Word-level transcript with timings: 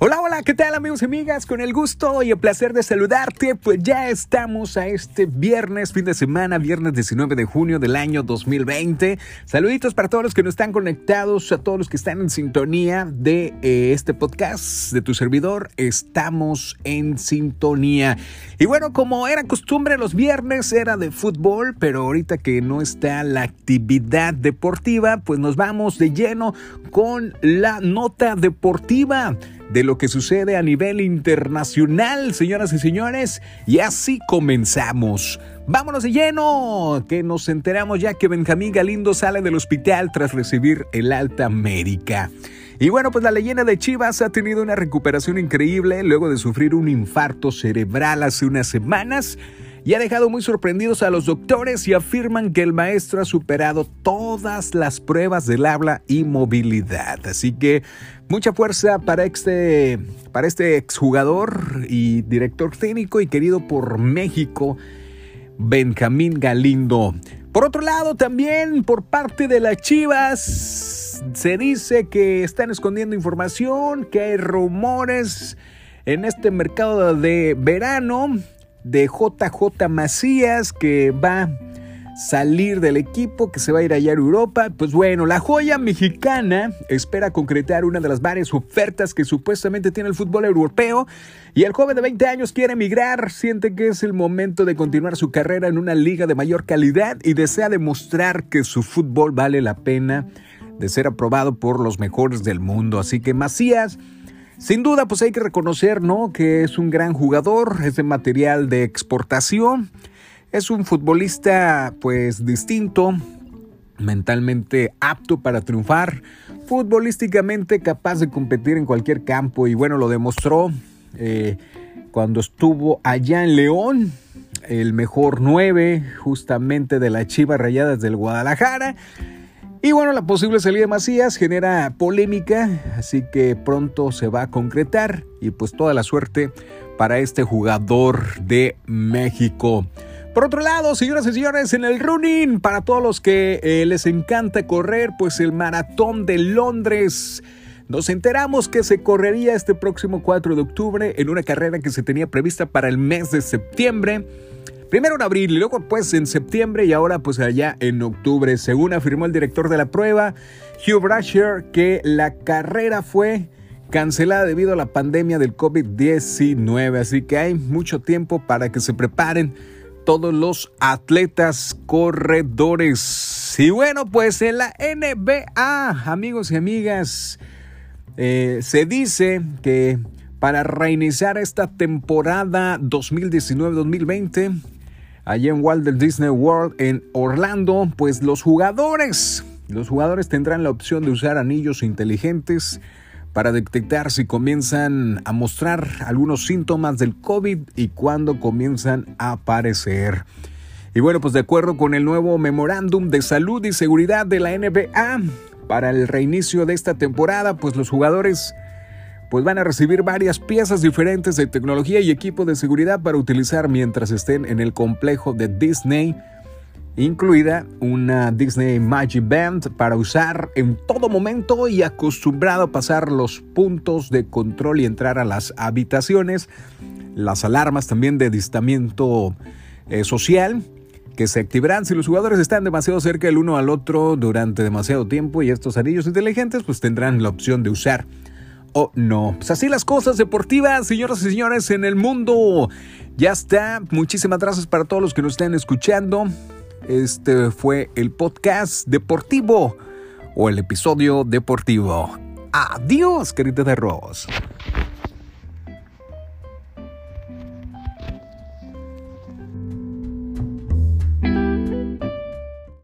Hola, 0.00 0.20
hola, 0.20 0.42
¿qué 0.44 0.54
tal 0.54 0.76
amigos 0.76 1.02
y 1.02 1.06
amigas? 1.06 1.44
Con 1.44 1.60
el 1.60 1.72
gusto 1.72 2.22
y 2.22 2.30
el 2.30 2.38
placer 2.38 2.72
de 2.72 2.84
saludarte, 2.84 3.56
pues 3.56 3.80
ya 3.82 4.10
estamos 4.10 4.76
a 4.76 4.86
este 4.86 5.26
viernes, 5.26 5.92
fin 5.92 6.04
de 6.04 6.14
semana, 6.14 6.58
viernes 6.58 6.92
19 6.92 7.34
de 7.34 7.44
junio 7.44 7.80
del 7.80 7.96
año 7.96 8.22
2020. 8.22 9.18
Saluditos 9.44 9.94
para 9.94 10.08
todos 10.08 10.22
los 10.22 10.34
que 10.34 10.44
no 10.44 10.50
están 10.50 10.70
conectados, 10.70 11.50
a 11.50 11.58
todos 11.58 11.78
los 11.78 11.88
que 11.88 11.96
están 11.96 12.20
en 12.20 12.30
sintonía 12.30 13.08
de 13.12 13.54
eh, 13.62 13.90
este 13.92 14.14
podcast 14.14 14.92
de 14.92 15.02
tu 15.02 15.14
servidor. 15.14 15.70
Estamos 15.76 16.78
en 16.84 17.18
sintonía. 17.18 18.18
Y 18.60 18.66
bueno, 18.66 18.92
como 18.92 19.26
era 19.26 19.42
costumbre, 19.42 19.98
los 19.98 20.14
viernes 20.14 20.72
era 20.72 20.96
de 20.96 21.10
fútbol, 21.10 21.74
pero 21.76 22.02
ahorita 22.02 22.38
que 22.38 22.60
no 22.60 22.82
está 22.82 23.24
la 23.24 23.42
actividad 23.42 24.32
deportiva, 24.32 25.16
pues 25.24 25.40
nos 25.40 25.56
vamos 25.56 25.98
de 25.98 26.12
lleno 26.12 26.54
con 26.92 27.34
la 27.42 27.80
nota 27.80 28.36
deportiva 28.36 29.36
de 29.70 29.84
lo 29.84 29.98
que 29.98 30.08
sucede 30.08 30.56
a 30.56 30.62
nivel 30.62 31.00
internacional, 31.00 32.34
señoras 32.34 32.72
y 32.72 32.78
señores. 32.78 33.42
Y 33.66 33.80
así 33.80 34.18
comenzamos. 34.26 35.40
Vámonos 35.66 36.02
de 36.02 36.12
lleno, 36.12 37.04
que 37.08 37.22
nos 37.22 37.48
enteramos 37.48 38.00
ya 38.00 38.14
que 38.14 38.28
Benjamín 38.28 38.72
Galindo 38.72 39.14
sale 39.14 39.42
del 39.42 39.54
hospital 39.54 40.10
tras 40.12 40.32
recibir 40.32 40.86
el 40.92 41.12
alta 41.12 41.48
médica. 41.48 42.30
Y 42.80 42.90
bueno, 42.90 43.10
pues 43.10 43.24
la 43.24 43.32
leyenda 43.32 43.64
de 43.64 43.76
Chivas 43.76 44.22
ha 44.22 44.30
tenido 44.30 44.62
una 44.62 44.76
recuperación 44.76 45.36
increíble 45.36 46.02
luego 46.04 46.30
de 46.30 46.36
sufrir 46.36 46.74
un 46.74 46.88
infarto 46.88 47.50
cerebral 47.50 48.22
hace 48.22 48.46
unas 48.46 48.68
semanas 48.68 49.36
y 49.84 49.94
ha 49.94 49.98
dejado 49.98 50.28
muy 50.28 50.42
sorprendidos 50.42 51.02
a 51.02 51.10
los 51.10 51.26
doctores 51.26 51.86
y 51.88 51.94
afirman 51.94 52.52
que 52.52 52.62
el 52.62 52.72
maestro 52.72 53.20
ha 53.20 53.24
superado 53.24 53.86
todas 54.02 54.74
las 54.74 55.00
pruebas 55.00 55.46
del 55.46 55.66
habla 55.66 56.02
y 56.06 56.24
movilidad. 56.24 57.26
Así 57.26 57.52
que 57.52 57.82
mucha 58.28 58.52
fuerza 58.52 58.98
para 58.98 59.24
este, 59.24 59.98
para 60.32 60.46
este 60.46 60.76
exjugador 60.76 61.86
y 61.88 62.22
director 62.22 62.76
técnico 62.76 63.20
y 63.20 63.26
querido 63.26 63.66
por 63.66 63.98
México, 63.98 64.76
Benjamín 65.58 66.34
Galindo. 66.38 67.14
Por 67.52 67.64
otro 67.64 67.80
lado, 67.80 68.14
también 68.14 68.84
por 68.84 69.04
parte 69.04 69.48
de 69.48 69.60
las 69.60 69.78
Chivas, 69.78 71.24
se 71.32 71.58
dice 71.58 72.08
que 72.08 72.44
están 72.44 72.70
escondiendo 72.70 73.16
información, 73.16 74.04
que 74.04 74.20
hay 74.20 74.36
rumores 74.36 75.56
en 76.04 76.24
este 76.24 76.50
mercado 76.50 77.14
de 77.14 77.56
verano 77.58 78.38
de 78.84 79.06
JJ 79.06 79.88
Macías 79.88 80.72
que 80.72 81.10
va 81.10 81.42
a 81.42 81.50
salir 82.18 82.80
del 82.80 82.96
equipo, 82.96 83.52
que 83.52 83.60
se 83.60 83.70
va 83.70 83.78
a 83.78 83.82
ir 83.84 83.92
allá 83.92 84.10
a 84.10 84.16
Europa. 84.16 84.70
Pues 84.76 84.90
bueno, 84.90 85.24
la 85.24 85.38
joya 85.38 85.78
mexicana 85.78 86.72
espera 86.88 87.30
concretar 87.30 87.84
una 87.84 88.00
de 88.00 88.08
las 88.08 88.20
varias 88.20 88.52
ofertas 88.52 89.14
que 89.14 89.24
supuestamente 89.24 89.92
tiene 89.92 90.08
el 90.08 90.16
fútbol 90.16 90.44
europeo 90.44 91.06
y 91.54 91.62
el 91.62 91.72
joven 91.72 91.94
de 91.94 92.02
20 92.02 92.26
años 92.26 92.52
quiere 92.52 92.72
emigrar, 92.72 93.30
siente 93.30 93.74
que 93.76 93.86
es 93.86 94.02
el 94.02 94.14
momento 94.14 94.64
de 94.64 94.74
continuar 94.74 95.16
su 95.16 95.30
carrera 95.30 95.68
en 95.68 95.78
una 95.78 95.94
liga 95.94 96.26
de 96.26 96.34
mayor 96.34 96.64
calidad 96.64 97.18
y 97.22 97.34
desea 97.34 97.68
demostrar 97.68 98.48
que 98.48 98.64
su 98.64 98.82
fútbol 98.82 99.30
vale 99.30 99.62
la 99.62 99.76
pena 99.76 100.26
de 100.80 100.88
ser 100.88 101.06
aprobado 101.06 101.60
por 101.60 101.78
los 101.78 102.00
mejores 102.00 102.42
del 102.42 102.58
mundo. 102.58 102.98
Así 102.98 103.20
que 103.20 103.32
Macías 103.32 103.96
sin 104.58 104.82
duda, 104.82 105.06
pues 105.06 105.22
hay 105.22 105.32
que 105.32 105.40
reconocer, 105.40 106.02
¿no? 106.02 106.32
Que 106.32 106.64
es 106.64 106.78
un 106.78 106.90
gran 106.90 107.12
jugador, 107.12 107.78
es 107.84 107.96
de 107.96 108.02
material 108.02 108.68
de 108.68 108.82
exportación, 108.82 109.90
es 110.52 110.70
un 110.70 110.84
futbolista, 110.84 111.94
pues, 112.00 112.44
distinto, 112.44 113.14
mentalmente 113.98 114.92
apto 115.00 115.40
para 115.40 115.60
triunfar, 115.60 116.22
futbolísticamente 116.66 117.80
capaz 117.80 118.20
de 118.20 118.28
competir 118.28 118.76
en 118.76 118.86
cualquier 118.86 119.24
campo 119.24 119.66
y 119.66 119.74
bueno, 119.74 119.96
lo 119.96 120.08
demostró 120.08 120.70
eh, 121.16 121.56
cuando 122.10 122.40
estuvo 122.40 123.00
allá 123.04 123.44
en 123.44 123.56
León, 123.56 124.12
el 124.68 124.92
mejor 124.92 125.40
9 125.40 126.04
justamente 126.18 126.98
de 126.98 127.10
la 127.10 127.26
Chivas 127.26 127.58
Rayadas 127.58 128.00
del 128.00 128.16
Guadalajara. 128.16 128.96
Y 129.80 129.92
bueno, 129.92 130.12
la 130.12 130.22
posible 130.22 130.58
salida 130.58 130.80
de 130.80 130.86
Macías 130.88 131.36
genera 131.36 131.94
polémica, 131.96 132.68
así 132.96 133.22
que 133.32 133.54
pronto 133.54 134.10
se 134.10 134.26
va 134.26 134.42
a 134.42 134.50
concretar 134.50 135.24
y 135.40 135.50
pues 135.50 135.72
toda 135.72 135.94
la 135.94 136.02
suerte 136.02 136.50
para 136.96 137.20
este 137.20 137.44
jugador 137.44 138.40
de 138.40 138.76
México. 138.86 139.86
Por 140.34 140.44
otro 140.44 140.60
lado, 140.60 140.94
señoras 140.96 141.26
y 141.26 141.32
señores, 141.32 141.72
en 141.74 141.84
el 141.84 142.00
running, 142.00 142.60
para 142.60 142.80
todos 142.80 143.02
los 143.02 143.20
que 143.20 143.60
eh, 143.62 143.86
les 143.86 144.06
encanta 144.06 144.66
correr, 144.66 145.10
pues 145.16 145.38
el 145.38 145.52
maratón 145.52 146.26
de 146.26 146.38
Londres. 146.38 147.42
Nos 147.86 148.08
enteramos 148.08 148.68
que 148.68 148.82
se 148.82 149.02
correría 149.02 149.54
este 149.54 149.74
próximo 149.74 150.22
4 150.22 150.56
de 150.56 150.62
octubre 150.62 151.14
en 151.18 151.30
una 151.30 151.42
carrera 151.42 151.78
que 151.78 151.90
se 151.90 152.02
tenía 152.02 152.26
prevista 152.26 152.66
para 152.66 152.88
el 152.88 152.98
mes 152.98 153.30
de 153.30 153.42
septiembre. 153.42 154.26
Primero 154.90 155.16
en 155.16 155.22
abril 155.22 155.50
y 155.50 155.58
luego 155.58 155.80
pues 155.80 156.14
en 156.14 156.26
septiembre 156.26 156.86
y 156.86 156.94
ahora 156.94 157.18
pues 157.18 157.38
allá 157.40 157.76
en 157.80 158.00
octubre. 158.00 158.56
Según 158.56 158.94
afirmó 158.94 159.26
el 159.26 159.32
director 159.32 159.68
de 159.68 159.76
la 159.76 159.90
prueba, 159.90 160.34
Hugh 160.86 161.02
Brasher, 161.02 161.64
que 161.72 162.00
la 162.04 162.38
carrera 162.38 163.02
fue 163.02 163.50
cancelada 163.90 164.44
debido 164.44 164.72
a 164.72 164.76
la 164.76 164.86
pandemia 164.86 165.38
del 165.38 165.54
COVID-19. 165.54 166.98
Así 166.98 167.22
que 167.22 167.36
hay 167.36 167.54
mucho 167.54 168.00
tiempo 168.00 168.42
para 168.46 168.72
que 168.72 168.80
se 168.80 168.94
preparen 168.94 169.54
todos 170.06 170.32
los 170.32 170.72
atletas 170.80 171.76
corredores. 171.84 173.56
Y 173.58 173.68
bueno, 173.68 174.06
pues 174.06 174.40
en 174.40 174.56
la 174.56 174.72
NBA, 174.78 176.04
amigos 176.10 176.50
y 176.50 176.56
amigas, 176.56 177.38
eh, 178.16 178.60
se 178.62 178.86
dice 178.86 179.42
que 179.60 179.98
para 180.38 180.62
reiniciar 180.62 181.36
esta 181.36 181.66
temporada 181.76 182.78
2019-2020, 182.78 184.62
allá 185.28 185.50
en 185.50 185.62
Walt 185.62 185.86
Disney 185.86 186.30
World 186.30 186.74
en 186.78 187.04
Orlando, 187.12 187.92
pues 187.96 188.22
los 188.22 188.40
jugadores, 188.40 189.44
los 189.68 189.90
jugadores 189.90 190.30
tendrán 190.30 190.62
la 190.62 190.70
opción 190.70 191.04
de 191.04 191.10
usar 191.10 191.36
anillos 191.36 191.82
inteligentes 191.82 192.80
para 193.34 193.52
detectar 193.52 194.10
si 194.10 194.24
comienzan 194.24 195.20
a 195.26 195.32
mostrar 195.32 195.86
algunos 196.06 196.46
síntomas 196.46 196.96
del 196.96 197.14
COVID 197.14 197.58
y 197.76 197.88
cuándo 197.88 198.40
comienzan 198.40 199.16
a 199.18 199.32
aparecer. 199.32 200.24
Y 200.94 201.00
bueno, 201.00 201.20
pues 201.20 201.34
de 201.34 201.40
acuerdo 201.40 201.76
con 201.76 201.92
el 201.92 202.06
nuevo 202.06 202.38
memorándum 202.38 203.10
de 203.10 203.20
salud 203.20 203.62
y 203.66 203.74
seguridad 203.74 204.24
de 204.24 204.40
la 204.40 204.56
NBA, 204.56 205.20
para 205.68 205.90
el 205.90 206.08
reinicio 206.08 206.64
de 206.64 206.72
esta 206.72 206.94
temporada, 206.94 207.58
pues 207.58 207.76
los 207.76 207.90
jugadores 207.90 208.54
pues 209.30 209.44
van 209.44 209.58
a 209.58 209.64
recibir 209.64 210.02
varias 210.02 210.38
piezas 210.38 210.80
diferentes 210.80 211.36
de 211.36 211.46
tecnología 211.46 212.00
y 212.00 212.10
equipo 212.10 212.44
de 212.44 212.56
seguridad 212.56 213.00
para 213.00 213.18
utilizar 213.18 213.68
mientras 213.68 214.10
estén 214.10 214.44
en 214.44 214.60
el 214.60 214.72
complejo 214.72 215.34
de 215.34 215.48
Disney, 215.48 216.16
incluida 216.96 217.66
una 217.80 218.32
Disney 218.32 218.80
Magic 218.80 219.28
Band 219.28 219.76
para 219.76 219.96
usar 219.96 220.50
en 220.56 220.78
todo 220.86 221.08
momento 221.08 221.68
y 221.68 221.82
acostumbrado 221.82 222.64
a 222.64 222.72
pasar 222.72 223.12
los 223.12 223.40
puntos 223.40 224.10
de 224.10 224.26
control 224.26 224.80
y 224.80 224.86
entrar 224.86 225.18
a 225.18 225.24
las 225.24 225.52
habitaciones, 225.56 226.48
las 227.14 227.44
alarmas 227.44 227.86
también 227.86 228.16
de 228.16 228.30
distamiento 228.30 229.36
eh, 229.90 230.04
social 230.04 230.62
que 231.16 231.26
se 231.26 231.40
activarán. 231.40 231.84
Si 231.84 231.94
los 231.94 232.06
jugadores 232.06 232.38
están 232.38 232.64
demasiado 232.64 233.00
cerca 233.00 233.28
el 233.28 233.36
uno 233.36 233.58
al 233.58 233.68
otro 233.68 234.16
durante 234.16 234.62
demasiado 234.62 235.06
tiempo 235.06 235.42
y 235.42 235.50
estos 235.50 235.76
anillos 235.76 236.06
inteligentes 236.06 236.62
pues 236.62 236.80
tendrán 236.80 237.22
la 237.22 237.28
opción 237.28 237.62
de 237.62 237.70
usar 237.70 238.06
o 238.72 238.90
no. 238.94 239.34
Pues 239.36 239.50
así 239.50 239.68
las 239.68 239.84
cosas 239.84 240.16
deportivas, 240.16 240.86
señoras 240.86 241.20
y 241.22 241.30
señores, 241.30 241.70
en 241.70 241.84
el 241.84 241.96
mundo. 241.96 242.68
Ya 243.16 243.32
está. 243.32 243.80
Muchísimas 243.90 244.38
gracias 244.38 244.66
para 244.66 244.84
todos 244.84 245.02
los 245.02 245.14
que 245.14 245.22
nos 245.22 245.32
estén 245.32 245.54
escuchando. 245.54 246.26
Este 246.88 247.50
fue 247.50 247.90
el 247.96 248.10
podcast 248.10 248.86
deportivo 248.86 249.76
o 250.34 250.48
el 250.48 250.58
episodio 250.58 251.24
deportivo. 251.24 252.16
Adiós, 252.52 253.32
querida 253.32 253.64
de 253.64 253.74
Ross. 253.74 254.26